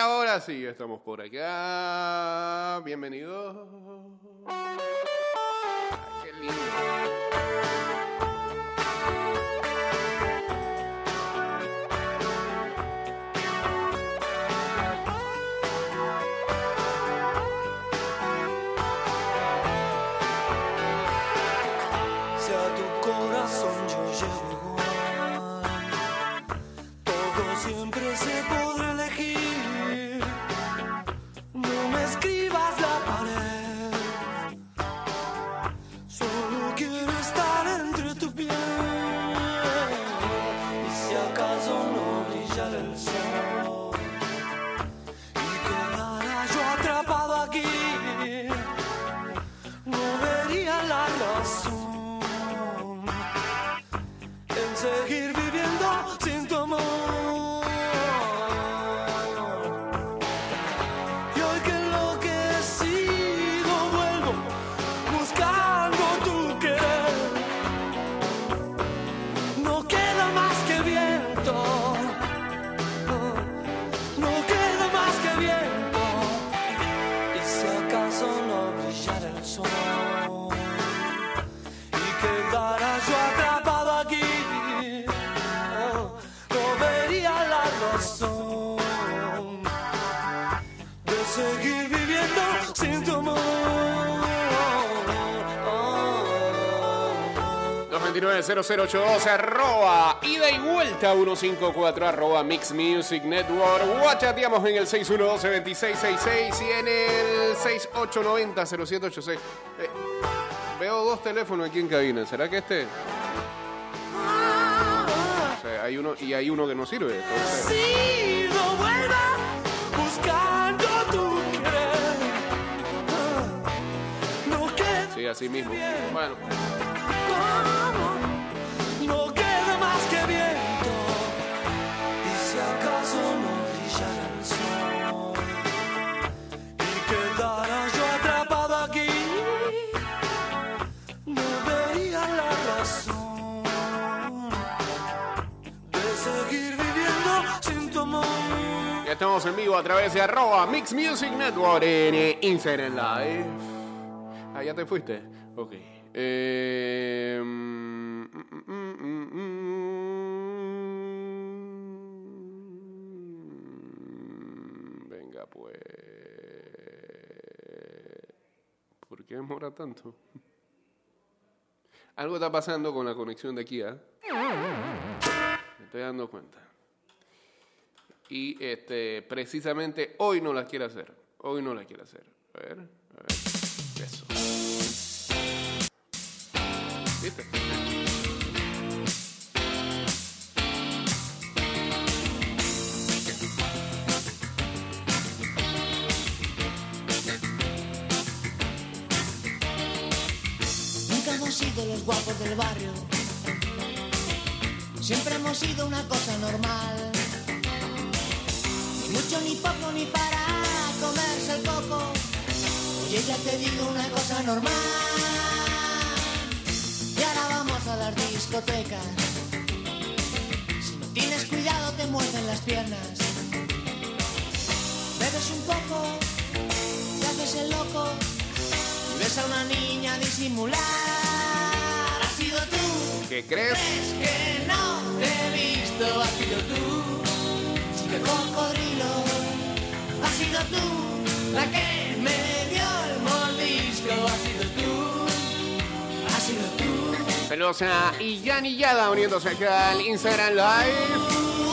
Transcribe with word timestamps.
ahora 0.00 0.40
sí, 0.40 0.64
estamos 0.64 1.00
por 1.00 1.20
acá. 1.20 2.80
Bienvenidos. 2.84 3.68
Qué 6.22 6.32
lindo. 6.40 6.54
Si 41.60 41.68
acaso 41.68 41.84
no 41.92 42.24
brillara 42.30 42.78
el 42.78 42.96
Oh. 98.40 98.42
229-0082 98.42 99.26
arroba 99.26 100.18
ida 100.22 100.50
y 100.50 100.58
vuelta 100.58 101.12
154 101.12 102.06
arroba 102.08 102.42
Mix 102.42 102.72
Music 102.72 103.22
Network. 103.24 103.84
Guachateamos 104.00 104.66
en 104.68 104.76
el 104.76 104.86
612-2666 104.86 106.62
y 106.62 106.70
en 106.72 106.88
el 106.88 107.54
6890-0786. 107.56 109.34
Eh, 109.34 109.38
veo 110.80 111.04
dos 111.04 111.22
teléfonos 111.22 111.68
aquí 111.68 111.80
en 111.80 111.88
cabina. 111.88 112.24
¿Será 112.26 112.48
que 112.48 112.58
este? 112.58 112.86
O 115.58 115.62
sea, 115.62 115.82
hay 115.84 115.98
uno 115.98 116.14
y 116.18 116.32
hay 116.32 116.48
uno 116.48 116.66
que 116.66 116.74
no 116.74 116.86
sirve. 116.86 117.20
entonces- 117.20 117.66
Si 117.68 118.48
no 118.54 118.76
vuelva 118.76 119.36
buscando 119.96 120.84
tu 121.10 121.38
querer, 121.52 122.16
no 124.48 124.74
queda 124.74 125.08
Sí, 125.14 125.26
así 125.26 125.48
mismo. 125.50 125.72
Bueno, 126.12 126.34
estamos 149.20 149.44
en 149.44 149.54
vivo 149.54 149.76
a 149.76 149.82
través 149.82 150.14
de 150.14 150.22
arroba 150.22 150.66
Mix 150.66 150.94
Music 150.94 151.30
Network 151.32 151.82
en 151.82 152.14
eh, 152.14 152.38
Instagram 152.40 152.94
Live. 152.94 153.44
Ah, 154.54 154.64
ya 154.64 154.72
te 154.72 154.86
fuiste. 154.86 155.20
Ok. 155.56 155.74
Eh, 156.14 157.38
mm. 157.44 158.24
Venga, 165.10 165.44
pues. 165.50 165.76
¿Por 169.06 169.22
qué 169.26 169.34
demora 169.34 169.70
tanto? 169.70 170.14
Algo 172.16 172.36
está 172.36 172.50
pasando 172.50 172.94
con 172.94 173.04
la 173.04 173.14
conexión 173.14 173.54
de 173.54 173.60
aquí, 173.60 173.82
¿ah? 173.82 173.98
Me 175.78 175.84
estoy 175.84 176.00
dando 176.00 176.26
cuenta. 176.30 176.69
Y 178.30 178.56
este, 178.64 179.22
precisamente 179.22 180.14
hoy 180.18 180.40
no 180.40 180.52
la 180.52 180.64
quiere 180.64 180.84
hacer. 180.84 181.12
Hoy 181.38 181.62
no 181.62 181.74
la 181.74 181.84
quiere 181.84 182.04
hacer. 182.04 182.22
A 182.54 182.60
ver, 182.60 182.72
a 182.72 182.76
ver. 182.76 182.86
Eso. 184.00 184.24
¿Viste? 187.20 187.44
Nunca 201.08 201.34
hemos 201.34 201.54
sido 201.54 201.84
los 201.84 202.04
guapos 202.04 202.38
del 202.38 202.54
barrio. 202.54 202.92
Siempre 205.00 205.34
hemos 205.34 205.58
sido 205.58 205.88
una 205.88 206.06
cosa 206.06 206.38
normal. 206.38 207.09
Mucho, 209.30 209.44
ni 209.44 209.54
poco, 209.54 209.92
ni 209.94 210.06
para 210.06 210.44
comerse 211.00 211.54
el 211.54 211.62
coco. 211.62 212.02
Oye, 213.06 213.22
ya 213.22 213.36
te 213.36 213.58
digo 213.58 213.88
una 213.88 214.08
cosa 214.08 214.42
normal. 214.42 214.72
Y 217.16 217.22
ahora 217.22 217.58
vamos 217.58 217.86
a 217.86 217.96
las 217.96 218.16
discotecas. 218.32 219.04
Si 220.82 220.96
no 220.96 221.06
tienes 221.14 221.44
cuidado, 221.44 221.92
te 221.92 222.06
muerden 222.06 222.44
las 222.48 222.60
piernas. 222.62 223.08
Bebes 225.20 225.50
un 225.54 225.62
poco, 225.62 226.18
te 227.20 227.26
haces 227.28 227.54
el 227.54 227.70
loco. 227.70 228.08
Y 229.14 229.18
ves 229.20 229.38
a 229.38 229.46
una 229.46 229.64
niña 229.64 230.18
disimular. 230.18 230.80
Has 232.20 232.32
sido 232.36 232.58
tú. 232.58 233.28
¿Qué 233.28 233.46
crees? 233.46 233.78
Es 233.78 234.12
que 234.18 234.66
no 234.66 235.00
te 235.20 235.26
he 235.26 235.82
visto. 235.82 236.20
Has 236.20 236.30
sido 236.30 236.58
tú. 236.74 237.19
Chica 238.10 238.22
cocodrilo. 238.24 239.12
Has 240.24 240.34
sido 240.34 240.60
tú. 240.62 241.54
La 241.54 241.64
que 241.66 242.16
me 242.18 242.66
dio 242.68 242.88
el 243.06 243.22
mordisco. 243.22 244.26
Has 244.26 244.40
sido 244.40 244.64
tú. 244.74 245.26
Has 246.26 246.42
sido 246.42 246.64
tú. 246.76 247.46
Saludos 247.48 247.82
a 247.82 248.12
Yada 248.18 249.10
uniéndose 249.10 249.50
acá 249.50 249.90
al 249.90 250.00
Instagram 250.00 250.54
Live. 250.54 251.69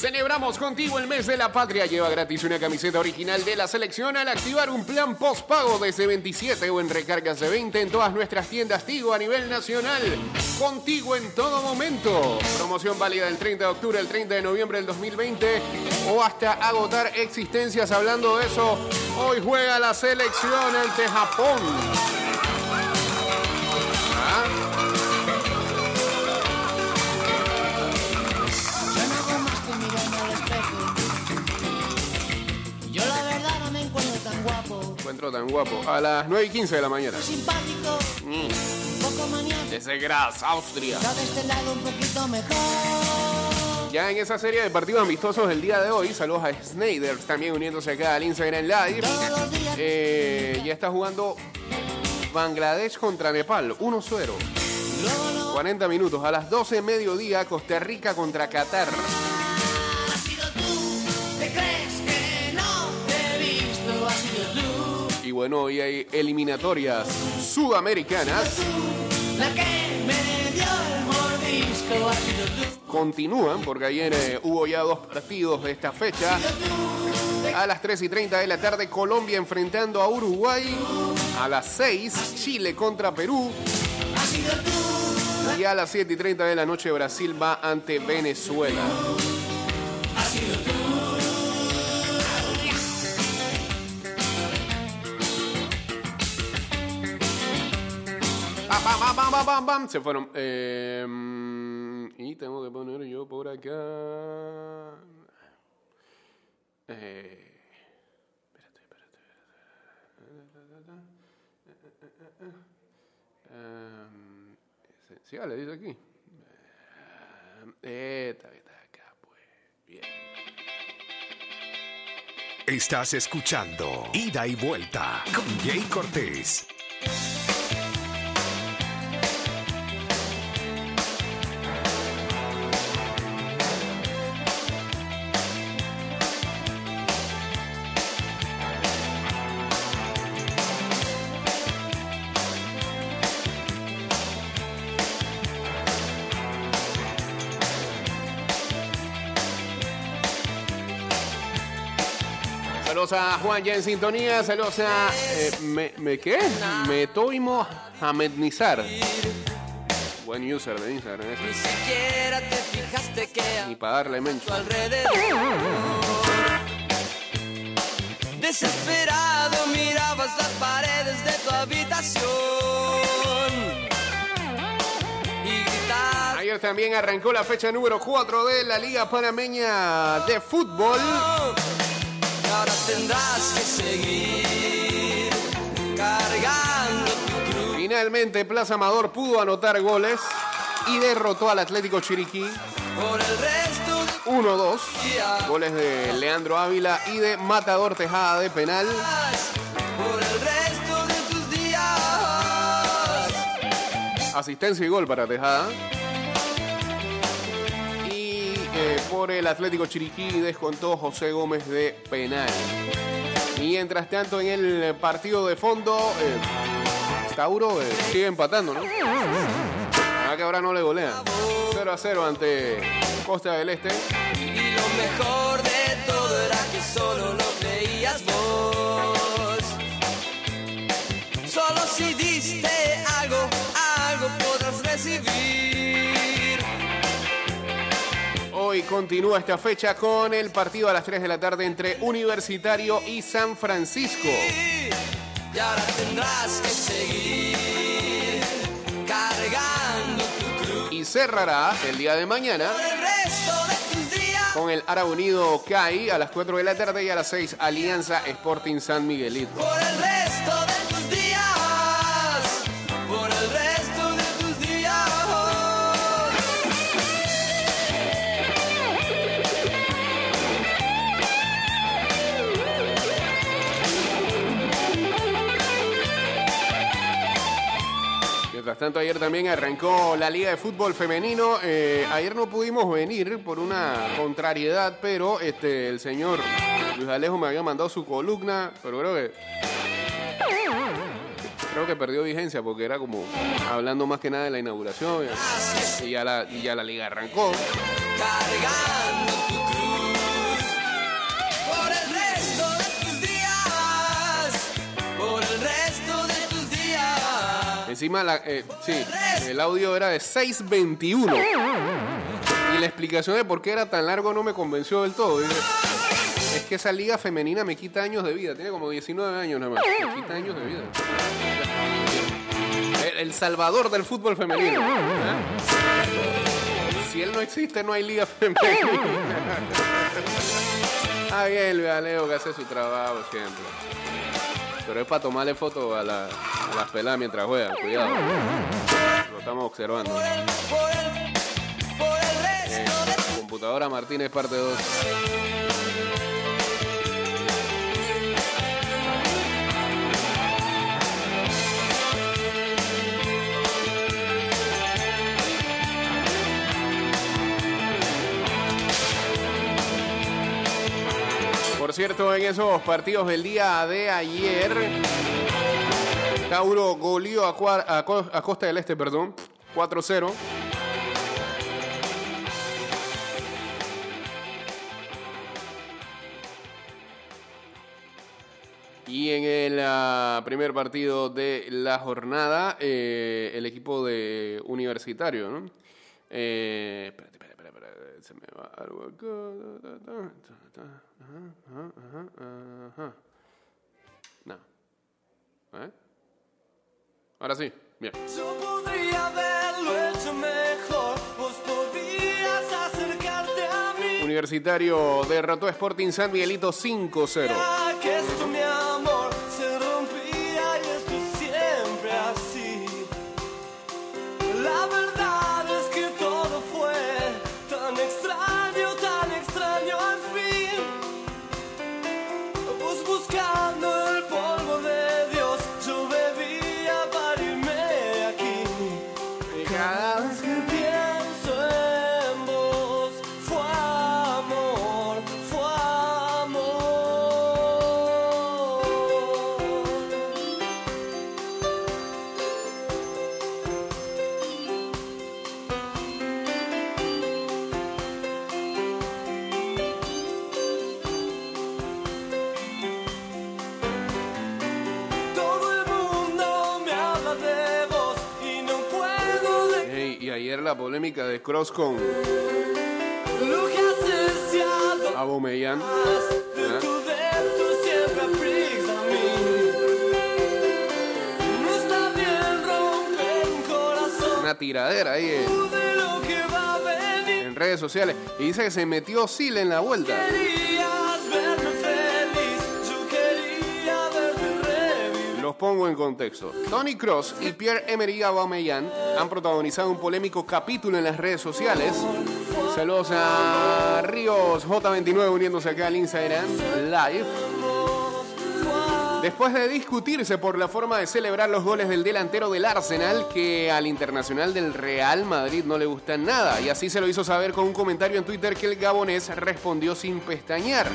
Celebramos 0.00 0.56
contigo 0.56 0.98
el 0.98 1.06
mes 1.06 1.26
de 1.26 1.36
la 1.36 1.52
patria. 1.52 1.84
Lleva 1.84 2.08
gratis 2.08 2.42
una 2.44 2.58
camiseta 2.58 2.98
original 2.98 3.44
de 3.44 3.54
la 3.54 3.68
selección 3.68 4.16
al 4.16 4.28
activar 4.28 4.70
un 4.70 4.86
plan 4.86 5.14
postpago 5.14 5.78
desde 5.78 6.06
27 6.06 6.70
o 6.70 6.80
en 6.80 6.88
recargas 6.88 7.38
de 7.38 7.50
20 7.50 7.82
en 7.82 7.90
todas 7.90 8.10
nuestras 8.10 8.48
tiendas 8.48 8.86
Tigo 8.86 9.12
a 9.12 9.18
nivel 9.18 9.50
nacional. 9.50 10.00
Contigo 10.58 11.16
en 11.16 11.34
todo 11.34 11.60
momento. 11.60 12.38
Promoción 12.56 12.98
válida 12.98 13.26
del 13.26 13.36
30 13.36 13.62
de 13.62 13.70
octubre 13.70 13.98
al 13.98 14.08
30 14.08 14.36
de 14.36 14.40
noviembre 14.40 14.78
del 14.78 14.86
2020 14.86 15.60
o 16.08 16.22
hasta 16.22 16.52
agotar 16.52 17.12
existencias. 17.16 17.90
Hablando 17.90 18.38
de 18.38 18.46
eso, 18.46 18.78
hoy 19.18 19.42
juega 19.44 19.78
la 19.78 19.92
selección 19.92 20.76
ante 20.76 21.06
Japón. 21.08 22.19
Guapo. 35.50 35.82
A 35.88 36.00
las 36.00 36.28
9 36.28 36.46
y 36.46 36.48
15 36.50 36.76
de 36.76 36.82
la 36.82 36.88
mañana. 36.88 37.20
Simpático, 37.20 37.98
un 38.24 38.48
poco. 39.00 39.28
Desde 39.70 39.98
Graz, 39.98 40.42
Austria. 40.42 40.98
De 40.98 41.22
este 41.22 41.44
lado 41.44 41.72
un 41.72 41.78
poquito 41.80 42.28
mejor. 42.28 42.56
Ya 43.92 44.10
en 44.10 44.18
esa 44.18 44.38
serie 44.38 44.62
de 44.62 44.70
partidos 44.70 45.02
amistosos 45.02 45.48
del 45.48 45.60
día 45.60 45.80
de 45.80 45.90
hoy, 45.90 46.14
saludos 46.14 46.44
a 46.44 46.62
Snyder 46.62 47.18
también 47.18 47.54
uniéndose 47.54 47.92
acá 47.92 48.14
al 48.14 48.22
Instagram 48.22 48.64
Live. 48.64 49.02
Eh, 49.76 50.62
ya 50.64 50.72
está 50.72 50.90
jugando 50.90 51.36
Bangladesh 52.32 52.98
contra 52.98 53.32
Nepal, 53.32 53.76
1-0. 53.78 54.32
Luego 55.02 55.30
no 55.34 55.52
40 55.54 55.88
minutos. 55.88 56.24
A 56.24 56.30
las 56.30 56.48
12 56.48 56.82
mediodía, 56.82 57.44
Costa 57.44 57.78
Rica 57.80 58.14
contra 58.14 58.48
Qatar. 58.48 58.88
Bueno, 65.40 65.62
hoy 65.62 65.80
hay 65.80 66.06
eliminatorias 66.12 67.08
sudamericanas. 67.42 68.58
La 69.38 69.48
que 69.54 70.02
me 70.06 70.52
dio 70.52 70.64
el 70.64 71.04
mordisco. 71.06 72.10
Tú. 72.84 72.86
Continúan, 72.86 73.62
porque 73.62 73.86
ayer 73.86 74.12
eh, 74.12 74.40
hubo 74.42 74.66
ya 74.66 74.80
dos 74.80 74.98
partidos 74.98 75.64
de 75.64 75.70
esta 75.70 75.92
fecha. 75.92 76.38
A 77.56 77.66
las 77.66 77.80
3 77.80 78.02
y 78.02 78.08
30 78.10 78.38
de 78.38 78.46
la 78.48 78.58
tarde, 78.58 78.90
Colombia 78.90 79.38
enfrentando 79.38 80.02
a 80.02 80.08
Uruguay. 80.10 80.76
A 81.40 81.48
las 81.48 81.64
6, 81.68 82.34
Chile 82.36 82.74
contra 82.74 83.14
Perú. 83.14 83.50
Y 85.58 85.64
a 85.64 85.74
las 85.74 85.88
7 85.88 86.12
y 86.12 86.16
30 86.18 86.44
de 86.44 86.54
la 86.54 86.66
noche, 86.66 86.92
Brasil 86.92 87.34
va 87.40 87.60
ante 87.62 87.98
Venezuela. 87.98 88.82
Se 99.88 100.00
fueron. 100.00 100.30
Eh, 100.34 101.04
y 102.16 102.36
tengo 102.36 102.62
que 102.62 102.70
poner 102.70 103.02
yo 103.08 103.26
por 103.26 103.48
acá. 103.48 104.94
Eh, 106.86 107.52
espérate, 108.54 108.80
espérate, 111.66 111.86
espérate. 112.06 112.46
Um, 113.50 114.56
esencial, 115.04 115.56
dice 115.56 115.72
aquí. 115.72 115.96
Eh, 117.82 118.38
que 118.40 118.56
está 118.58 118.70
acá, 118.70 119.14
pues. 119.20 119.42
Bien. 119.88 120.04
Estás 122.64 123.14
escuchando 123.14 124.08
Ida 124.12 124.46
y 124.46 124.54
Vuelta 124.54 125.24
con 125.34 125.44
Jay 125.58 125.80
Cortés. 125.90 126.68
Saludos 152.90 153.12
a 153.12 153.38
Juan 153.38 153.62
ya 153.62 153.74
en 153.76 153.84
sintonía. 153.84 154.42
Saludos 154.42 154.80
a. 154.80 155.10
eh, 155.14 155.52
me, 155.60 155.94
me- 155.98 156.18
¿Qué? 156.18 156.40
Metoimo 156.88 157.64
Hamednizar. 158.00 158.84
Buen 160.26 160.52
user 160.52 160.76
de 160.80 160.94
Instagram 160.94 161.24
ese. 161.32 161.42
Ni 161.44 161.54
siquiera 161.54 162.40
te 162.40 162.56
fijaste 162.56 163.28
que 163.30 163.42
Ni 163.68 163.76
para 163.76 163.92
darle 163.92 164.20
mencho. 164.20 164.52
Desesperado 168.40 169.66
mirabas 169.68 170.36
las 170.36 170.48
paredes 170.58 171.24
de 171.24 171.32
tu 171.44 171.50
habitación 171.54 172.30
Ayer 176.38 176.58
también 176.58 176.94
arrancó 176.94 177.32
la 177.32 177.44
fecha 177.44 177.70
número 177.70 178.00
4 178.00 178.46
de 178.46 178.64
la 178.64 178.78
Liga 178.78 179.08
Panameña 179.08 180.20
de 180.26 180.40
Fútbol. 180.40 180.98
Ahora 182.52 182.72
tendrás 182.86 183.52
que 183.54 183.60
seguir 183.60 185.30
cargando 185.96 187.10
tu 187.10 187.50
cruz 187.50 187.76
Finalmente 187.76 188.44
Plaza 188.44 188.74
Amador 188.74 189.12
pudo 189.12 189.40
anotar 189.40 189.80
goles 189.80 190.20
y 190.88 190.98
derrotó 190.98 191.48
al 191.50 191.60
Atlético 191.60 192.00
Chiriquí 192.00 192.44
por 192.96 193.20
el 193.20 193.38
resto 193.38 194.04
de 194.04 194.12
1-2. 194.42 194.80
días 195.02 195.48
Goles 195.48 195.72
de 195.74 196.12
Leandro 196.14 196.58
Ávila 196.58 197.00
y 197.12 197.18
de 197.18 197.36
Matador 197.36 197.94
Tejada 197.94 198.40
de 198.40 198.50
penal. 198.50 198.86
Por 198.86 200.20
el 200.20 200.40
resto 200.40 201.06
de 201.06 201.14
tus 201.30 201.50
días 201.50 201.80
Asistencia 204.34 204.84
y 204.84 204.88
gol 204.88 205.06
para 205.06 205.26
Tejada. 205.26 205.68
Por 209.10 209.30
el 209.30 209.46
Atlético 209.46 209.86
Chiriquí 209.86 210.40
descontó 210.40 210.96
José 210.96 211.32
Gómez 211.32 211.66
de 211.66 211.94
penal. 212.08 212.48
Mientras 213.58 214.08
tanto, 214.08 214.40
en 214.40 214.48
el 214.48 214.94
partido 214.94 215.46
de 215.46 215.56
fondo, 215.56 215.98
eh, 216.20 217.34
Tauro 217.36 217.82
eh, 217.82 217.88
sigue 218.10 218.26
empatando, 218.26 218.72
¿no? 218.72 218.80
Ah, 218.80 220.34
que 220.36 220.42
ahora 220.42 220.62
no 220.62 220.72
le 220.72 220.80
golean. 220.80 221.12
0 221.72 221.92
a 221.92 221.98
0 221.98 222.24
ante 222.24 222.78
Costa 223.26 223.52
del 223.52 223.68
Este. 223.68 223.88
Y 224.38 224.72
lo 224.72 224.88
mejor 224.96 225.62
de 225.62 225.96
todo 226.06 226.40
era 226.40 226.58
que 226.72 226.80
solo 226.80 227.34
lo 227.34 227.44
creías 227.60 228.24
vos. 228.24 229.58
Solo 231.46 231.80
si 231.86 232.14
diste 232.14 233.04
algo, 233.18 233.36
algo 234.08 234.28
podrás 234.38 234.82
recibir. 234.82 235.69
Continúa 238.90 239.38
esta 239.38 239.56
fecha 239.56 239.94
con 239.94 240.34
el 240.34 240.50
partido 240.50 240.88
a 240.88 240.92
las 240.92 241.04
3 241.04 241.22
de 241.22 241.28
la 241.28 241.38
tarde 241.38 241.64
entre 241.64 241.96
Universitario 242.00 243.00
y 243.06 243.22
San 243.22 243.56
Francisco. 243.56 244.28
Y 244.28 245.58
ahora 245.58 245.86
tendrás 245.96 246.60
que 246.60 246.68
seguir 246.68 247.56
cargando 249.06 250.24
tu 250.24 250.64
cruz. 250.64 250.92
Y 250.92 251.04
cerrará 251.04 251.72
el 251.88 251.98
día 251.98 252.16
de 252.16 252.26
mañana 252.26 252.68
con 254.54 254.70
el 254.70 254.82
Ara 254.88 255.04
Unido 255.04 255.62
CAI 255.66 256.10
a 256.10 256.18
las 256.18 256.32
4 256.32 256.56
de 256.56 256.64
la 256.64 256.74
tarde 256.74 257.04
y 257.04 257.10
a 257.10 257.14
las 257.14 257.28
6 257.28 257.56
Alianza 257.60 258.26
Sporting 258.26 258.80
San 258.80 259.06
Miguelito. 259.06 259.60
Tanto, 278.78 278.98
ayer 278.98 279.18
también 279.18 279.48
arrancó 279.48 280.16
la 280.16 280.30
Liga 280.30 280.50
de 280.50 280.56
Fútbol 280.56 280.94
Femenino. 280.94 281.58
Eh, 281.62 282.06
ayer 282.12 282.34
no 282.34 282.48
pudimos 282.48 282.90
venir 282.92 283.42
por 283.42 283.58
una 283.58 283.94
contrariedad, 284.16 284.98
pero 285.00 285.40
este, 285.40 285.88
el 285.88 286.00
señor 286.00 286.38
Luis 286.96 287.08
Alejo 287.08 287.38
me 287.38 287.48
había 287.48 287.62
mandado 287.62 287.88
su 287.88 288.04
columna, 288.04 288.72
pero 288.82 288.98
creo 289.00 289.14
que. 289.14 289.32
Creo 291.72 291.86
que 291.86 291.94
perdió 291.94 292.22
vigencia 292.24 292.62
porque 292.62 292.84
era 292.84 292.98
como 292.98 293.24
hablando 293.70 294.06
más 294.06 294.18
que 294.18 294.28
nada 294.28 294.44
de 294.44 294.50
la 294.50 294.58
inauguración 294.58 295.24
y, 295.24 296.06
y 296.06 296.10
ya, 296.10 296.24
la, 296.24 296.46
y 296.50 296.62
ya 296.62 296.74
la 296.74 296.82
liga 296.82 297.06
arrancó. 297.06 297.52
cargando 298.18 299.69
Encima, 308.00 308.24
la, 308.24 308.36
eh, 308.46 308.64
sí, 308.80 308.94
el 309.46 309.60
audio 309.60 309.94
era 309.94 310.08
de 310.08 310.20
6.21. 310.20 311.36
Y 312.74 312.78
la 312.78 312.86
explicación 312.86 313.36
de 313.36 313.44
por 313.44 313.60
qué 313.60 313.72
era 313.72 313.90
tan 313.90 314.06
largo 314.06 314.32
no 314.32 314.42
me 314.42 314.54
convenció 314.54 315.02
del 315.02 315.12
todo. 315.12 315.42
Es 315.42 316.64
que 316.66 316.76
esa 316.76 316.92
liga 316.92 317.18
femenina 317.18 317.62
me 317.62 317.76
quita 317.76 318.02
años 318.02 318.24
de 318.24 318.32
vida. 318.32 318.54
Tiene 318.54 318.70
como 318.70 318.88
19 318.88 319.38
años 319.42 319.60
nada 319.60 319.74
más. 319.74 319.84
Me 319.84 320.14
quita 320.14 320.32
años 320.32 320.56
de 320.56 320.64
vida. 320.64 320.80
El, 323.18 323.34
salvador 323.34 323.90
del 323.90 324.04
fútbol 324.04 324.34
femenino. 324.34 324.80
¿Ah? 324.82 325.36
Si 327.12 327.20
él 327.20 327.32
no 327.34 327.42
existe, 327.42 327.84
no 327.84 327.92
hay 327.92 328.02
liga 328.02 328.24
femenina. 328.24 328.62
Ah, 331.32 331.44
bien, 331.44 331.76
Luis 331.76 332.02
Leo 332.02 332.26
que 332.26 332.34
hace 332.34 332.52
su 332.52 332.64
trabajo 332.64 333.22
siempre. 333.30 333.62
Pero 334.90 335.02
es 335.02 335.06
para 335.06 335.22
tomarle 335.22 335.54
foto 335.54 335.94
a, 335.94 336.02
la- 336.02 336.24
a 336.26 336.74
las 336.74 336.90
peladas 336.90 337.16
mientras 337.16 337.46
juegan. 337.46 337.76
Cuidado. 337.80 338.08
Lo 339.30 339.38
estamos 339.38 339.64
observando. 339.64 340.20
Eh, 342.66 342.84
computadora 343.38 343.88
Martínez, 343.88 344.30
parte 344.32 344.56
2. 344.56 344.74
Por 361.90 361.96
cierto, 361.96 362.32
en 362.32 362.42
esos 362.44 362.80
partidos 362.82 363.26
del 363.26 363.42
día 363.42 363.84
de 363.84 364.08
ayer, 364.08 364.70
Tauro 366.48 366.94
goleó 366.94 367.44
a, 367.44 367.56
Cua- 367.56 367.84
a 367.84 368.04
Co- 368.04 368.30
a 368.32 368.40
Costa 368.42 368.66
del 368.66 368.76
Este, 368.78 368.94
perdón, 368.94 369.34
4-0. 369.74 370.30
Y 379.06 379.30
en 379.30 379.44
el 379.44 379.80
ah, 379.82 380.42
primer 380.44 380.72
partido 380.72 381.30
de 381.30 381.66
la 381.70 381.98
jornada, 381.98 382.76
eh, 382.78 383.50
el 383.54 383.66
equipo 383.66 384.04
de 384.06 384.62
Universitario, 384.66 385.50
¿no? 385.50 385.66
Eh, 386.28 387.06
espérate, 387.08 387.36
espérate, 387.38 387.66
espérate, 387.68 388.22
se 388.22 388.34
me 388.34 388.40
va 388.56 388.70
algo 388.76 389.02
acá. 389.04 390.32
Ajá, 390.80 391.92
ajá, 391.96 392.28
ajá. 392.88 393.14
No. 394.44 394.54
¿Eh? 395.74 395.90
Ahora 397.38 397.54
sí, 397.54 397.72
bien. 397.98 398.12
Yo 398.36 398.56
podría 398.58 399.26
haberlo 399.26 400.08
hecho 400.08 400.34
mejor, 400.34 401.18
vos 401.38 401.52
podías 401.66 402.72
acercarte 402.72 403.66
a 403.66 403.94
mí. 403.98 404.24
Universitario 404.24 405.24
derrotó 405.28 405.66
a 405.66 405.70
Sporting 405.70 406.10
San 406.12 406.32
Miguelito 406.32 406.70
5-0. 406.70 407.50
La 460.70 460.76
polémica 460.76 461.26
de 461.26 461.42
Cross 461.42 461.72
con 461.72 461.96
lo 461.96 463.66
que 463.66 463.76
has 463.76 463.98
deseado. 464.06 465.16
Aubameyang. 465.16 465.80
De 465.80 466.78
tu 466.78 466.92
dentro 467.08 467.66
siempre 467.82 468.20
abrisa 468.22 468.92
a 468.92 469.04
mí. 469.10 469.26
No 471.64 471.70
está 471.74 472.10
bien 472.10 472.62
romper 472.64 473.48
un 473.52 473.62
corazón 473.62 474.38
Una 474.42 474.54
tiradera 474.56 475.14
ahí 475.14 475.44
en 477.26 477.56
redes 477.56 477.80
sociales. 477.80 478.14
Y 478.38 478.44
dice 478.44 478.62
que 478.62 478.70
se 478.70 478.86
metió 478.86 479.26
Sil 479.26 479.58
en 479.58 479.70
la 479.70 479.80
vuelta. 479.80 480.16
Los 485.50 485.56
pongo 485.56 485.88
en 485.88 485.96
contexto. 485.96 486.52
Tony 486.70 486.94
Cross 486.94 487.34
y 487.40 487.50
Pierre-Emerick 487.50 488.22
Aubameyang 488.22 488.88
han 489.18 489.28
protagonizado 489.28 489.90
un 489.90 489.98
polémico 489.98 490.46
capítulo 490.46 490.96
en 490.96 491.02
las 491.02 491.16
redes 491.16 491.40
sociales. 491.40 491.92
Saludos 492.76 493.08
a 493.10 494.00
Ríos 494.04 494.64
J29 494.64 495.28
uniéndose 495.28 495.70
acá 495.70 495.88
al 495.88 495.96
Instagram 495.96 496.46
Live. 496.84 497.26
Después 499.22 499.52
de 499.52 499.66
discutirse 499.66 500.38
por 500.38 500.56
la 500.56 500.68
forma 500.68 500.98
de 500.98 501.08
celebrar 501.08 501.50
los 501.50 501.64
goles 501.64 501.88
del 501.88 502.04
delantero 502.04 502.48
del 502.48 502.64
Arsenal, 502.64 503.26
que 503.34 503.72
al 503.72 503.88
internacional 503.88 504.54
del 504.54 504.72
Real 504.72 505.24
Madrid 505.24 505.64
no 505.64 505.76
le 505.78 505.86
gusta 505.86 506.16
nada, 506.16 506.60
y 506.60 506.68
así 506.68 506.88
se 506.88 507.00
lo 507.00 507.08
hizo 507.08 507.24
saber 507.24 507.52
con 507.52 507.64
un 507.64 507.72
comentario 507.72 508.18
en 508.18 508.24
Twitter 508.24 508.54
que 508.54 508.66
el 508.66 508.76
gabonés 508.76 509.34
respondió 509.34 509.96
sin 509.96 510.20
pestañear. 510.20 510.86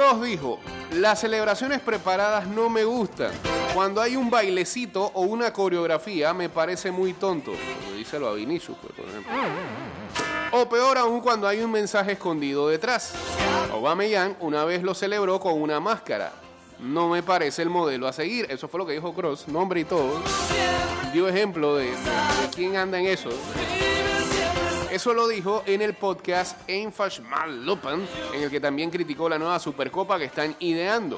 Cross 0.00 0.22
dijo, 0.22 0.58
las 0.94 1.20
celebraciones 1.20 1.78
preparadas 1.80 2.46
no 2.46 2.70
me 2.70 2.84
gustan. 2.84 3.32
Cuando 3.74 4.00
hay 4.00 4.16
un 4.16 4.30
bailecito 4.30 5.10
o 5.12 5.20
una 5.20 5.52
coreografía 5.52 6.32
me 6.32 6.48
parece 6.48 6.90
muy 6.90 7.12
tonto. 7.12 7.52
Díselo 7.94 8.28
a 8.28 8.32
Vinicius, 8.32 8.78
por 8.78 9.06
ejemplo. 9.06 9.30
O 10.52 10.66
peor 10.70 10.96
aún 10.96 11.20
cuando 11.20 11.46
hay 11.46 11.60
un 11.60 11.70
mensaje 11.70 12.12
escondido 12.12 12.66
detrás. 12.68 13.12
Aubameyang 13.72 14.36
una 14.40 14.64
vez 14.64 14.82
lo 14.82 14.94
celebró 14.94 15.38
con 15.38 15.60
una 15.60 15.80
máscara. 15.80 16.32
No 16.78 17.10
me 17.10 17.22
parece 17.22 17.60
el 17.60 17.68
modelo 17.68 18.08
a 18.08 18.14
seguir. 18.14 18.46
Eso 18.48 18.68
fue 18.68 18.78
lo 18.78 18.86
que 18.86 18.94
dijo 18.94 19.12
Cross, 19.12 19.48
nombre 19.48 19.80
y 19.80 19.84
todo. 19.84 20.22
Dio 21.12 21.28
ejemplo 21.28 21.76
de, 21.76 21.90
de 21.90 21.96
quién 22.56 22.74
anda 22.74 22.98
en 22.98 23.04
eso. 23.04 23.28
Eso 25.00 25.14
lo 25.14 25.26
dijo 25.28 25.62
en 25.64 25.80
el 25.80 25.94
podcast 25.94 26.58
Einfash 26.68 27.20
Mal 27.20 27.64
Lupan, 27.64 28.06
en 28.34 28.42
el 28.42 28.50
que 28.50 28.60
también 28.60 28.90
criticó 28.90 29.30
la 29.30 29.38
nueva 29.38 29.58
Supercopa 29.58 30.18
que 30.18 30.26
están 30.26 30.54
ideando. 30.58 31.16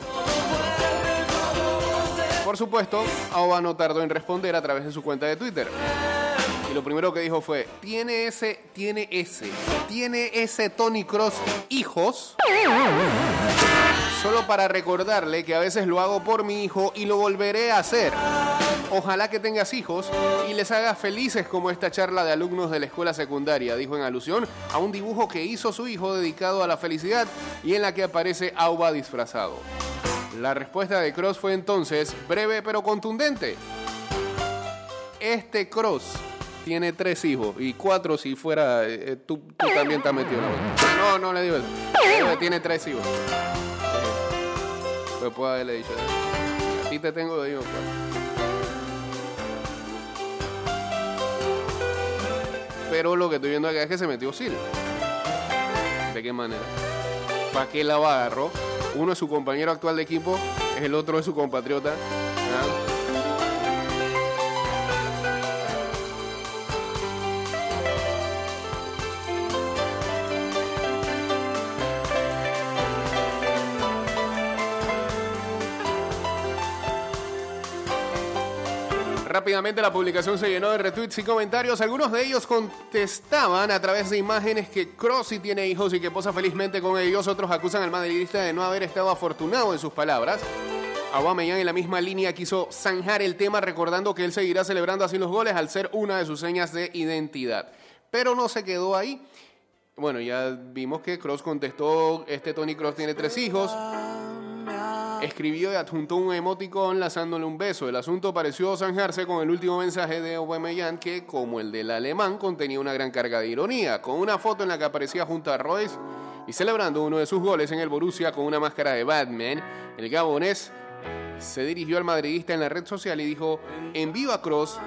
Por 2.44 2.56
supuesto, 2.56 3.02
Aoba 3.32 3.60
no 3.60 3.74
tardó 3.74 4.00
en 4.00 4.08
responder 4.08 4.54
a 4.54 4.62
través 4.62 4.84
de 4.84 4.92
su 4.92 5.02
cuenta 5.02 5.26
de 5.26 5.34
Twitter. 5.34 5.66
Y 6.70 6.74
lo 6.74 6.84
primero 6.84 7.12
que 7.12 7.18
dijo 7.18 7.40
fue, 7.40 7.66
¿tiene 7.80 8.26
ese, 8.26 8.60
tiene 8.72 9.08
ese, 9.10 9.50
tiene 9.88 10.30
ese 10.32 10.70
Tony 10.70 11.02
Cross 11.02 11.34
hijos? 11.68 12.36
Solo 14.22 14.46
para 14.46 14.68
recordarle 14.68 15.44
que 15.44 15.56
a 15.56 15.58
veces 15.58 15.88
lo 15.88 15.98
hago 15.98 16.22
por 16.22 16.44
mi 16.44 16.62
hijo 16.62 16.92
y 16.94 17.06
lo 17.06 17.16
volveré 17.16 17.72
a 17.72 17.80
hacer. 17.80 18.12
Ojalá 18.92 19.28
que 19.28 19.40
tengas 19.40 19.74
hijos 19.74 20.08
y 20.48 20.54
les 20.54 20.70
hagas 20.70 20.96
felices 20.96 21.48
como 21.48 21.70
esta 21.70 21.90
charla 21.90 22.22
de 22.22 22.30
alumnos 22.30 22.70
de 22.70 22.78
la 22.78 22.86
escuela 22.86 23.14
secundaria, 23.14 23.74
dijo 23.74 23.96
en 23.96 24.02
alusión 24.02 24.46
a 24.70 24.78
un 24.78 24.92
dibujo 24.92 25.26
que 25.26 25.42
hizo 25.42 25.72
su 25.72 25.88
hijo 25.88 26.14
dedicado 26.14 26.62
a 26.62 26.68
la 26.68 26.76
felicidad 26.76 27.26
y 27.64 27.74
en 27.74 27.82
la 27.82 27.94
que 27.94 28.04
aparece 28.04 28.52
Auba 28.54 28.92
disfrazado. 28.92 29.56
La 30.40 30.54
respuesta 30.54 31.00
de 31.00 31.12
Cross 31.12 31.38
fue 31.38 31.54
entonces 31.54 32.14
breve 32.28 32.62
pero 32.62 32.80
contundente. 32.82 33.56
Este 35.18 35.68
Cross 35.68 36.12
tiene 36.64 36.92
tres 36.92 37.24
hijos 37.24 37.56
y 37.58 37.74
cuatro 37.74 38.16
si 38.16 38.36
fuera 38.36 38.84
eh, 38.84 39.12
eh, 39.12 39.16
tú, 39.16 39.42
también 39.56 40.00
te 40.00 40.10
has 40.10 40.14
metido 40.14 40.40
la. 40.40 40.96
No, 40.96 41.18
no 41.18 41.32
le 41.32 41.42
digo 41.42 41.56
eso. 41.56 42.38
Tiene 42.38 42.60
tres 42.60 42.86
hijos. 42.86 43.02
Pues 45.22 45.34
puedo 45.34 45.52
haberle 45.52 45.74
dicho. 45.74 45.90
A 46.84 46.90
ti 46.90 46.98
te 46.98 47.12
tengo 47.12 47.36
pues. 47.36 47.60
Pero 52.90 53.14
lo 53.14 53.30
que 53.30 53.36
estoy 53.36 53.50
viendo 53.50 53.68
acá 53.68 53.84
es 53.84 53.88
que 53.88 53.96
se 53.96 54.08
metió 54.08 54.32
Sil. 54.34 54.50
¿De 56.12 56.22
qué 56.24 56.32
manera? 56.32 56.60
¿Para 57.52 57.70
qué 57.70 57.84
la 57.84 57.94
agarró? 57.94 58.50
Uno 58.96 59.12
es 59.12 59.18
su 59.18 59.28
compañero 59.28 59.70
actual 59.70 59.94
de 59.94 60.02
equipo, 60.02 60.36
el 60.80 60.92
otro 60.92 61.20
es 61.20 61.24
su 61.24 61.36
compatriota. 61.36 61.90
¿ah? 61.92 62.91
Rápidamente 79.42 79.82
la 79.82 79.92
publicación 79.92 80.38
se 80.38 80.48
llenó 80.48 80.70
de 80.70 80.78
retweets 80.78 81.18
y 81.18 81.24
comentarios. 81.24 81.80
Algunos 81.80 82.12
de 82.12 82.24
ellos 82.24 82.46
contestaban 82.46 83.72
a 83.72 83.80
través 83.80 84.08
de 84.08 84.16
imágenes 84.16 84.68
que 84.68 84.90
Crossy 84.90 85.40
tiene 85.40 85.66
hijos 85.66 85.92
y 85.92 85.98
que 85.98 86.12
posa 86.12 86.32
felizmente 86.32 86.80
con 86.80 86.96
ellos. 86.96 87.26
Otros 87.26 87.50
acusan 87.50 87.82
al 87.82 87.90
madridista 87.90 88.40
de 88.40 88.52
no 88.52 88.62
haber 88.62 88.84
estado 88.84 89.10
afortunado 89.10 89.72
en 89.72 89.80
sus 89.80 89.92
palabras. 89.92 90.40
Aubameyang 91.12 91.58
en 91.58 91.66
la 91.66 91.72
misma 91.72 92.00
línea 92.00 92.32
quiso 92.32 92.68
zanjar 92.70 93.20
el 93.20 93.34
tema 93.34 93.60
recordando 93.60 94.14
que 94.14 94.24
él 94.24 94.32
seguirá 94.32 94.62
celebrando 94.62 95.04
así 95.04 95.18
los 95.18 95.28
goles 95.28 95.56
al 95.56 95.68
ser 95.68 95.90
una 95.92 96.18
de 96.18 96.24
sus 96.24 96.38
señas 96.38 96.72
de 96.72 96.92
identidad. 96.94 97.72
Pero 98.12 98.36
no 98.36 98.48
se 98.48 98.62
quedó 98.62 98.94
ahí. 98.94 99.20
Bueno, 99.96 100.20
ya 100.20 100.56
vimos 100.56 101.00
que 101.00 101.18
Cross 101.18 101.42
contestó, 101.42 102.24
este 102.28 102.54
Tony 102.54 102.76
Cross 102.76 102.94
tiene 102.94 103.14
tres 103.14 103.36
hijos. 103.38 103.72
Escribió 105.22 105.72
y 105.72 105.76
adjuntó 105.76 106.16
un 106.16 106.34
emoticón 106.34 106.98
lanzándole 106.98 107.44
un 107.44 107.56
beso. 107.56 107.88
El 107.88 107.94
asunto 107.94 108.34
pareció 108.34 108.76
zanjarse 108.76 109.24
con 109.24 109.40
el 109.40 109.50
último 109.50 109.78
mensaje 109.78 110.20
de 110.20 110.34
Aubameyang 110.34 110.98
que, 110.98 111.24
como 111.24 111.60
el 111.60 111.70
del 111.70 111.92
alemán, 111.92 112.38
contenía 112.38 112.80
una 112.80 112.92
gran 112.92 113.12
carga 113.12 113.38
de 113.38 113.46
ironía, 113.46 114.02
con 114.02 114.18
una 114.18 114.36
foto 114.38 114.64
en 114.64 114.68
la 114.68 114.78
que 114.78 114.84
aparecía 114.84 115.24
junto 115.24 115.52
a 115.52 115.58
Royce 115.58 115.96
y 116.48 116.52
celebrando 116.52 117.04
uno 117.04 117.18
de 117.18 117.26
sus 117.26 117.40
goles 117.40 117.70
en 117.70 117.78
el 117.78 117.88
Borussia 117.88 118.32
con 118.32 118.44
una 118.44 118.58
máscara 118.58 118.94
de 118.94 119.04
Batman. 119.04 119.62
El 119.96 120.08
gabonés 120.08 120.72
se 121.38 121.64
dirigió 121.64 121.98
al 121.98 122.04
madridista 122.04 122.54
en 122.54 122.60
la 122.60 122.68
red 122.68 122.84
social 122.84 123.20
y 123.20 123.24
dijo, 123.24 123.60
envío 123.94 124.32
a 124.32 124.42
Cross 124.42 124.80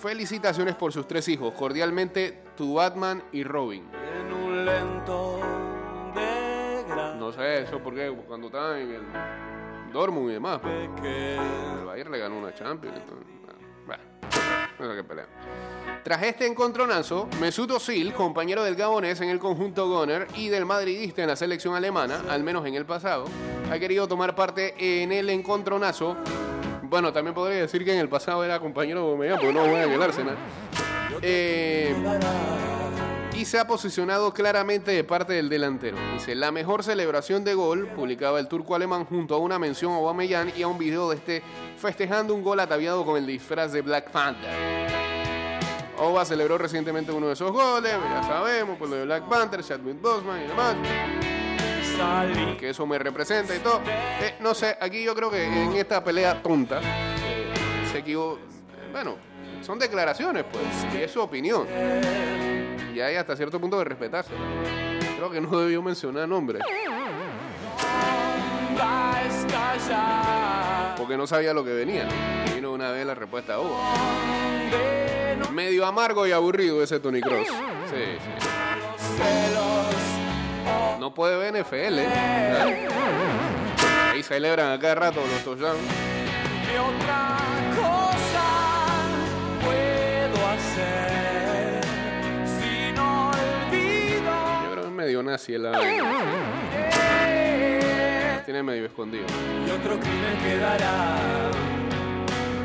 felicitaciones 0.00 0.76
por 0.76 0.92
sus 0.92 1.08
tres 1.08 1.26
hijos, 1.26 1.52
cordialmente 1.54 2.44
tu 2.56 2.74
Batman 2.74 3.24
y 3.32 3.42
Robin. 3.42 3.88
En 3.92 4.32
un 4.32 4.64
lento 4.64 5.40
de 6.14 7.16
No 7.18 7.32
sé 7.32 7.62
eso 7.62 7.80
porque 7.82 8.14
cuando 8.28 8.46
estaban 8.46 8.78
en 8.78 8.90
el 8.92 9.02
Dortmund 9.92 10.30
y 10.30 10.34
demás, 10.34 10.60
el 10.64 11.84
Bayern 11.84 12.12
le 12.12 12.18
ganó 12.18 12.38
una 12.38 12.54
Champions. 12.54 12.96
entonces, 12.96 13.26
bueno, 13.86 14.02
no 14.78 14.90
sé 14.90 14.96
qué 14.96 15.04
pelea. 15.04 15.26
Tras 16.02 16.22
este 16.22 16.46
encontronazo, 16.46 17.28
Mesut 17.40 17.70
Özil, 17.72 18.14
compañero 18.14 18.64
del 18.64 18.74
gabonés 18.74 19.20
en 19.20 19.28
el 19.28 19.38
conjunto 19.38 19.88
Goner 19.88 20.26
y 20.36 20.48
del 20.48 20.64
madridista 20.64 21.22
en 21.22 21.28
la 21.28 21.36
selección 21.36 21.74
alemana, 21.74 22.22
al 22.28 22.42
menos 22.42 22.64
en 22.66 22.74
el 22.74 22.86
pasado, 22.86 23.26
ha 23.70 23.78
querido 23.78 24.08
tomar 24.08 24.34
parte 24.34 25.02
en 25.02 25.12
el 25.12 25.28
encontronazo. 25.28 26.16
Bueno, 26.84 27.12
también 27.12 27.34
podría 27.34 27.60
decir 27.60 27.84
que 27.84 27.92
en 27.92 28.00
el 28.00 28.08
pasado 28.08 28.44
era 28.44 28.58
compañero 28.58 29.00
de 29.00 29.06
Aubameyang, 29.06 29.38
porque 29.38 29.52
no 29.52 29.60
juega 29.60 29.84
en 29.84 29.92
el 29.92 30.02
Arsenal. 30.02 30.36
Eh, 31.22 31.94
y 33.40 33.46
se 33.46 33.58
ha 33.58 33.66
posicionado 33.66 34.34
claramente 34.34 34.90
de 34.90 35.02
parte 35.02 35.32
del 35.32 35.48
delantero. 35.48 35.96
Dice, 36.12 36.34
la 36.34 36.52
mejor 36.52 36.84
celebración 36.84 37.42
de 37.42 37.54
gol, 37.54 37.88
publicaba 37.96 38.38
el 38.38 38.48
turco 38.48 38.74
alemán 38.74 39.06
junto 39.06 39.34
a 39.34 39.38
una 39.38 39.58
mención 39.58 39.92
a 39.92 39.96
Aubameyang 39.96 40.52
y 40.58 40.62
a 40.62 40.68
un 40.68 40.76
video 40.76 41.08
de 41.08 41.16
este 41.16 41.42
festejando 41.78 42.34
un 42.34 42.42
gol 42.42 42.60
ataviado 42.60 43.02
con 43.02 43.16
el 43.16 43.26
disfraz 43.26 43.72
de 43.72 43.80
Black 43.80 44.10
Panther. 44.10 44.50
Oba 45.96 46.26
celebró 46.26 46.58
recientemente 46.58 47.12
uno 47.12 47.28
de 47.28 47.32
esos 47.32 47.50
goles, 47.50 47.92
ya 48.10 48.22
sabemos, 48.24 48.76
pues 48.78 48.90
lo 48.90 48.96
de 48.96 49.04
Black 49.06 49.26
Panther, 49.26 49.64
Chadwick 49.64 50.02
Boseman 50.02 50.42
y 50.44 50.46
demás, 50.46 50.76
que 52.58 52.68
eso 52.68 52.86
me 52.86 52.98
representa 52.98 53.56
y 53.56 53.60
todo. 53.60 53.80
Eh, 53.86 54.34
no 54.40 54.52
sé, 54.52 54.76
aquí 54.78 55.02
yo 55.02 55.14
creo 55.14 55.30
que 55.30 55.42
en 55.44 55.72
esta 55.76 56.04
pelea 56.04 56.42
tonta 56.42 56.82
eh, 57.24 57.54
se 57.90 58.00
equivocó. 58.00 58.38
Bueno, 58.92 59.29
son 59.62 59.78
declaraciones, 59.78 60.44
pues, 60.50 60.64
y 60.94 61.02
es 61.02 61.10
su 61.10 61.20
opinión. 61.20 61.66
Y 62.94 63.00
hay 63.00 63.16
hasta 63.16 63.36
cierto 63.36 63.60
punto 63.60 63.78
de 63.78 63.84
respetarse. 63.84 64.32
Creo 65.16 65.30
que 65.30 65.40
no 65.40 65.58
debió 65.60 65.82
mencionar 65.82 66.28
nombres, 66.28 66.62
porque 70.96 71.16
no 71.16 71.26
sabía 71.26 71.52
lo 71.52 71.64
que 71.64 71.72
venía. 71.72 72.04
¿no? 72.04 72.54
Vino 72.54 72.72
una 72.72 72.90
vez 72.90 73.06
la 73.06 73.14
respuesta 73.14 73.54
a 73.54 73.58
Oba. 73.60 73.94
Medio 75.52 75.84
amargo 75.86 76.26
y 76.26 76.32
aburrido 76.32 76.82
ese 76.82 77.00
Tony 77.00 77.20
Cross. 77.20 77.48
Sí, 77.48 78.18
sí. 78.18 78.30
No 80.98 81.12
puede 81.14 81.36
ver 81.38 81.62
NFL, 81.62 81.98
¿eh? 81.98 82.88
Ahí 84.12 84.22
celebran 84.22 84.72
a 84.72 84.78
cada 84.78 84.94
rato 84.94 85.20
los 85.20 85.42
touchdowns. 85.42 85.80
Medio 95.00 95.22
nazi 95.22 95.54
el 95.54 95.62
la 95.62 95.80
Tiene 98.44 98.62
medio 98.62 98.84
escondido. 98.84 99.24
Y 99.66 99.70
otro 99.70 99.98
crimen 99.98 100.38
quedará. 100.42 101.16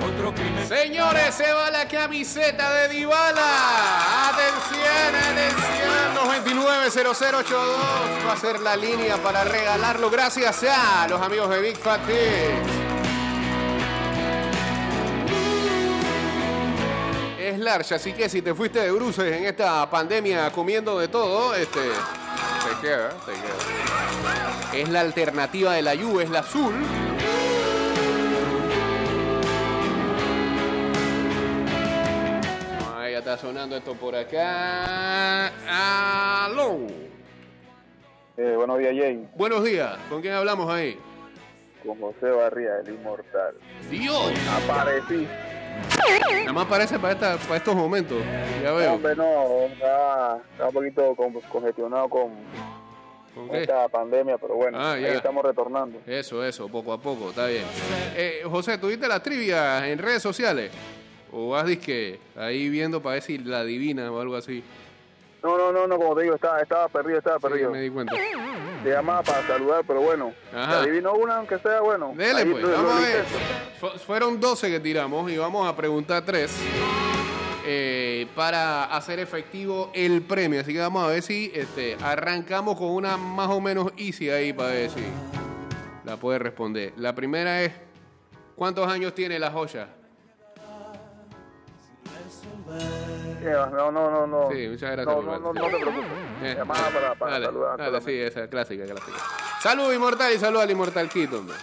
Otro 0.06 0.34
crimen. 0.34 0.68
Señores, 0.68 1.34
se 1.34 1.54
va 1.54 1.72
la 1.72 1.88
camiseta 1.88 2.74
de 2.74 2.90
Dybala. 2.90 4.30
Atención, 4.30 5.16
atención. 5.32 5.96
229-0082 6.54 8.28
va 8.28 8.34
a 8.34 8.38
ser 8.38 8.60
la 8.60 8.76
línea 8.76 9.16
para 9.18 9.46
regalarlo 9.46 10.10
gracias 10.10 10.62
a 10.64 11.08
los 11.08 11.22
amigos 11.22 11.50
de 11.50 11.62
Big 11.62 11.78
Fat. 11.78 12.02
Es 17.40 17.60
large, 17.60 17.96
así 17.96 18.12
que 18.12 18.28
si 18.28 18.42
te 18.42 18.54
fuiste 18.54 18.80
de 18.80 18.92
bruces 18.92 19.32
en 19.32 19.46
esta 19.46 19.90
pandemia 19.90 20.52
comiendo 20.52 21.00
de 21.00 21.08
todo, 21.08 21.56
este, 21.56 21.80
te 22.66 22.88
queda, 22.88 23.10
te 23.26 23.32
queda. 23.34 24.74
Es 24.74 24.90
la 24.90 25.02
alternativa 25.02 25.74
de 25.74 25.82
la 25.82 25.96
Juve, 25.96 26.24
es 26.24 26.30
la 26.30 26.40
azul. 26.40 26.74
Ah, 32.96 33.10
ya 33.10 33.20
está 33.20 33.38
sonando 33.38 33.78
esto 33.78 33.94
por 33.96 34.16
acá. 34.16 35.48
¡Aló! 36.46 36.80
Eh, 38.38 38.54
buenos 38.56 38.80
días, 38.80 38.94
Jay. 38.98 39.30
Buenos 39.36 39.64
días. 39.64 39.98
¿Con 40.10 40.22
quién 40.22 40.34
hablamos 40.34 40.70
ahí? 40.72 41.00
Con 41.86 42.00
José 42.02 42.30
Barría, 42.32 42.80
el 42.84 42.94
inmortal. 42.94 43.56
Dios. 43.90 44.32
Aparecí. 44.64 45.28
Nada 46.42 46.54
más 46.54 46.66
parece 46.68 47.00
para, 47.00 47.14
esta- 47.14 47.38
para 47.38 47.58
estos 47.58 47.76
momentos. 47.76 48.18
Ya 48.62 48.70
No, 48.70 48.76
veo. 48.76 48.94
hombre, 48.94 49.16
no, 49.16 49.62
está, 49.66 50.38
está 50.52 50.68
un 50.68 50.74
poquito 50.74 51.16
con- 51.16 51.34
congestionado 51.42 52.08
con 52.10 52.30
¿Con 53.34 53.48
con 53.48 53.50
qué? 53.58 53.64
esta 53.64 53.88
pandemia, 53.90 54.38
pero 54.38 54.56
bueno, 54.56 54.78
Ah, 54.80 54.94
ahí 54.94 55.02
ya. 55.04 55.14
estamos 55.16 55.44
retornando. 55.44 56.00
Eso, 56.08 56.44
eso, 56.46 56.68
poco 56.70 56.94
a 56.94 57.00
poco, 57.00 57.30
está 57.32 57.48
bien. 57.48 57.66
Eh, 58.16 58.42
José, 58.50 58.78
¿tuviste 58.78 59.08
la 59.08 59.22
trivia 59.22 59.88
en 59.90 60.00
redes 60.00 60.22
sociales? 60.22 60.72
¿O 61.32 61.50
vas 61.50 61.66
disque 61.66 62.20
ahí 62.38 62.70
viendo 62.70 63.02
para 63.02 63.16
ver 63.16 63.24
si 63.24 63.38
la 63.40 63.60
adivina 63.60 64.10
o 64.12 64.22
algo 64.22 64.36
así? 64.38 64.64
No, 65.44 65.58
no, 65.58 65.72
no, 65.72 65.86
no, 65.86 65.98
como 65.98 66.16
te 66.16 66.24
digo, 66.24 66.36
estaba, 66.36 66.62
estaba 66.62 66.88
perdido, 66.88 67.18
estaba 67.20 67.38
Sí, 67.38 67.42
perdido. 67.48 67.72
me 67.72 67.82
di 67.82 67.90
cuenta. 67.90 68.16
Te 68.86 68.92
llamaba 68.92 69.24
para 69.24 69.48
saludar, 69.48 69.84
pero 69.88 70.00
bueno, 70.02 70.32
Ajá. 70.54 70.82
adivino 70.82 71.14
una, 71.14 71.38
aunque 71.38 71.58
sea 71.58 71.82
bueno. 71.82 72.14
Dele, 72.16 72.42
Ahí 72.42 72.46
pues, 72.52 72.62
lo- 72.62 72.70
lo 72.70 72.78
vamos 72.78 72.94
a 72.94 73.00
ver. 73.00 73.26
fueron 74.06 74.40
12 74.40 74.70
que 74.70 74.80
tiramos 74.80 75.32
y 75.32 75.38
vamos 75.38 75.68
a 75.68 75.76
preguntar 75.76 76.24
tres 76.24 76.56
eh, 77.66 78.28
para 78.36 78.84
hacer 78.86 79.20
efectivo 79.20 79.90
el 79.96 80.22
premio. 80.22 80.62
Así 80.62 80.72
que 80.72 80.78
vamos 80.80 81.04
a 81.04 81.08
ver 81.08 81.24
si 81.24 81.52
este, 81.56 81.98
arrancamos 82.00 82.78
con 82.78 82.90
una 82.92 83.18
más 83.18 83.50
o 83.50 83.60
menos 83.60 83.92
easy 83.98 84.30
ahí 84.30 84.54
para 84.54 84.70
ver 84.70 84.92
si 84.92 85.02
la 86.04 86.18
puede 86.18 86.38
responder. 86.38 86.94
La 86.98 87.16
primera 87.16 87.64
es, 87.64 87.72
¿cuántos 88.56 88.88
años 88.88 89.16
tiene 89.16 89.40
la 89.40 89.50
joya? 89.50 89.88
No, 93.52 93.92
no, 93.92 94.10
no, 94.10 94.28
no. 94.28 94.50
Sí, 94.52 94.68
muchas 94.68 94.92
gracias 94.92 95.06
No, 95.16 95.22
no, 95.22 95.40
no, 95.40 95.54
no 95.54 95.66
te 95.70 95.78
preocupes. 95.78 96.06
Eh, 96.44 96.56
Llamaba 96.58 96.90
para, 96.90 97.16
para 97.16 97.32
dale, 97.34 97.46
saludar. 97.46 97.78
dale, 97.78 98.02
sí, 98.02 98.20
esa 98.20 98.48
clásica, 98.48 98.84
clásica. 98.86 99.18
Salud, 99.62 99.94
Inmortal, 99.94 100.34
y 100.34 100.40
salud 100.40 100.60
al 100.60 100.72
Inmortal 100.72 101.10
Quito, 101.10 101.38
hombre. 101.40 101.56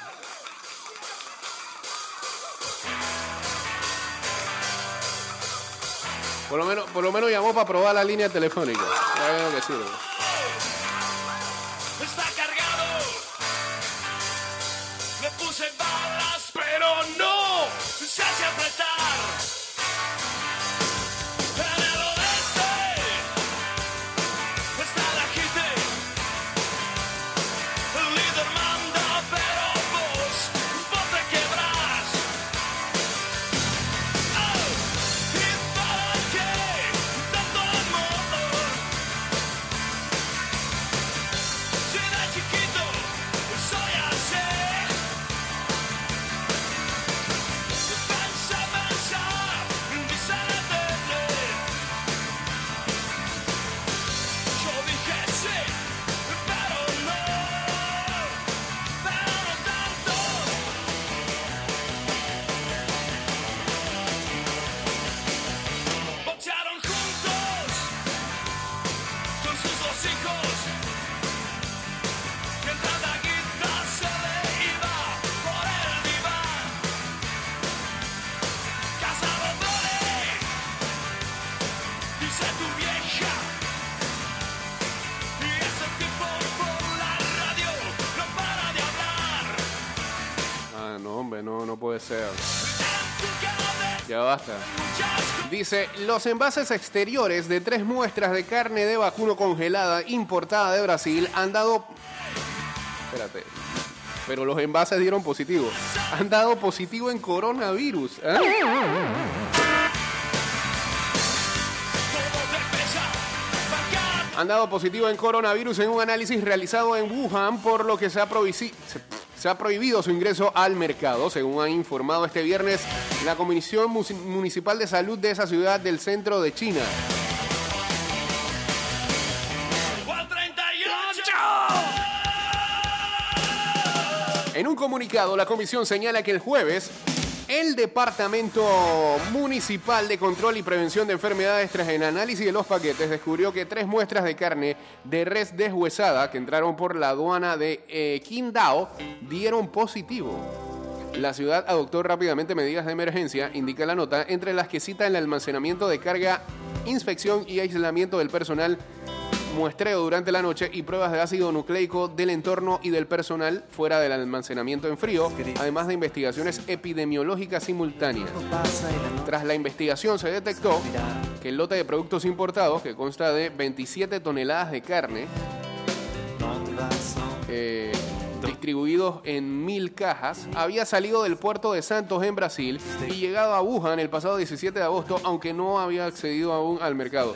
Por 6.48 6.58
lo 6.58 6.66
menos, 6.66 6.84
por 6.90 7.02
lo 7.02 7.10
menos 7.12 7.30
llamó 7.30 7.54
para 7.54 7.66
probar 7.66 7.94
la 7.94 8.04
línea 8.04 8.28
telefónica. 8.28 8.80
Ya 9.16 9.32
veo 9.32 9.54
que 9.54 9.62
sirve. 9.62 9.84
Ya 94.12 94.18
basta. 94.18 94.52
Dice, 95.50 95.88
los 96.00 96.26
envases 96.26 96.70
exteriores 96.70 97.48
de 97.48 97.62
tres 97.62 97.82
muestras 97.82 98.32
de 98.32 98.44
carne 98.44 98.84
de 98.84 98.98
vacuno 98.98 99.36
congelada 99.36 100.02
importada 100.06 100.70
de 100.74 100.82
Brasil 100.82 101.30
han 101.32 101.50
dado... 101.50 101.86
Espérate. 103.06 103.42
Pero 104.26 104.44
los 104.44 104.58
envases 104.58 104.98
dieron 105.00 105.22
positivo. 105.22 105.70
Han 106.12 106.28
dado 106.28 106.56
positivo 106.56 107.10
en 107.10 107.20
coronavirus. 107.20 108.18
¿eh? 108.22 108.38
Han 114.36 114.48
dado 114.48 114.68
positivo 114.68 115.08
en 115.08 115.16
coronavirus 115.16 115.78
en 115.78 115.88
un 115.90 116.02
análisis 116.02 116.42
realizado 116.42 116.96
en 116.96 117.10
Wuhan, 117.10 117.62
por 117.62 117.86
lo 117.86 117.96
que 117.96 118.10
se 118.10 118.20
ha, 118.20 118.26
se- 118.52 118.72
se 119.38 119.48
ha 119.48 119.56
prohibido 119.58 120.02
su 120.02 120.10
ingreso 120.10 120.52
al 120.54 120.74
mercado, 120.74 121.28
según 121.30 121.62
ha 121.62 121.68
informado 121.68 122.24
este 122.24 122.42
viernes 122.42 122.80
la 123.24 123.36
Comisión 123.36 123.90
Municipal 123.90 124.78
de 124.78 124.86
Salud 124.86 125.18
de 125.18 125.30
esa 125.30 125.46
ciudad 125.46 125.80
del 125.80 126.00
centro 126.00 126.40
de 126.40 126.52
China. 126.52 126.80
En 134.54 134.66
un 134.66 134.76
comunicado, 134.76 135.36
la 135.36 135.46
comisión 135.46 135.86
señala 135.86 136.22
que 136.22 136.30
el 136.30 136.38
jueves 136.38 136.90
el 137.48 137.76
Departamento 137.76 138.64
Municipal 139.30 140.08
de 140.08 140.16
Control 140.16 140.56
y 140.56 140.62
Prevención 140.62 141.06
de 141.06 141.12
Enfermedades, 141.12 141.70
tras 141.70 141.88
el 141.88 142.02
análisis 142.02 142.46
de 142.46 142.52
los 142.52 142.66
paquetes, 142.66 143.10
descubrió 143.10 143.52
que 143.52 143.66
tres 143.66 143.86
muestras 143.86 144.24
de 144.24 144.34
carne 144.34 144.76
de 145.04 145.24
res 145.24 145.54
deshuesada 145.56 146.30
que 146.30 146.38
entraron 146.38 146.76
por 146.76 146.96
la 146.96 147.10
aduana 147.10 147.58
de 147.58 147.84
eh, 147.88 148.22
Qingdao 148.24 148.88
dieron 149.28 149.68
positivo. 149.68 150.71
La 151.14 151.34
ciudad 151.34 151.64
adoptó 151.68 152.02
rápidamente 152.02 152.54
medidas 152.54 152.86
de 152.86 152.92
emergencia, 152.92 153.50
indica 153.52 153.84
la 153.84 153.94
nota, 153.94 154.24
entre 154.26 154.54
las 154.54 154.68
que 154.68 154.80
cita 154.80 155.06
el 155.06 155.16
almacenamiento 155.16 155.88
de 155.88 155.98
carga, 155.98 156.42
inspección 156.86 157.44
y 157.46 157.60
aislamiento 157.60 158.18
del 158.18 158.30
personal, 158.30 158.78
muestreo 159.56 160.00
durante 160.00 160.32
la 160.32 160.40
noche 160.40 160.70
y 160.72 160.82
pruebas 160.82 161.12
de 161.12 161.20
ácido 161.20 161.52
nucleico 161.52 162.08
del 162.08 162.30
entorno 162.30 162.80
y 162.82 162.88
del 162.88 163.06
personal 163.06 163.62
fuera 163.68 164.00
del 164.00 164.12
almacenamiento 164.12 164.88
en 164.88 164.96
frío, 164.96 165.30
además 165.58 165.86
de 165.86 165.94
investigaciones 165.94 166.62
epidemiológicas 166.66 167.64
simultáneas. 167.64 168.30
Tras 169.26 169.44
la 169.44 169.54
investigación 169.54 170.18
se 170.18 170.30
detectó 170.30 170.80
que 171.42 171.50
el 171.50 171.56
lote 171.56 171.74
de 171.74 171.84
productos 171.84 172.24
importados, 172.24 172.82
que 172.82 172.94
consta 172.94 173.32
de 173.32 173.50
27 173.50 174.20
toneladas 174.20 174.70
de 174.72 174.80
carne, 174.80 175.26
eh, 177.48 177.92
distribuidos 178.62 179.16
en 179.24 179.64
mil 179.64 179.92
cajas, 179.92 180.46
había 180.54 180.86
salido 180.86 181.24
del 181.24 181.36
puerto 181.36 181.72
de 181.72 181.82
Santos 181.82 182.22
en 182.22 182.36
Brasil 182.36 182.80
y 183.08 183.14
llegado 183.14 183.54
a 183.54 183.60
Wuhan 183.60 183.98
el 183.98 184.08
pasado 184.08 184.36
17 184.36 184.78
de 184.78 184.84
agosto, 184.84 185.20
aunque 185.24 185.52
no 185.52 185.80
había 185.80 186.06
accedido 186.06 186.52
aún 186.52 186.78
al 186.80 186.94
mercado. 186.94 187.34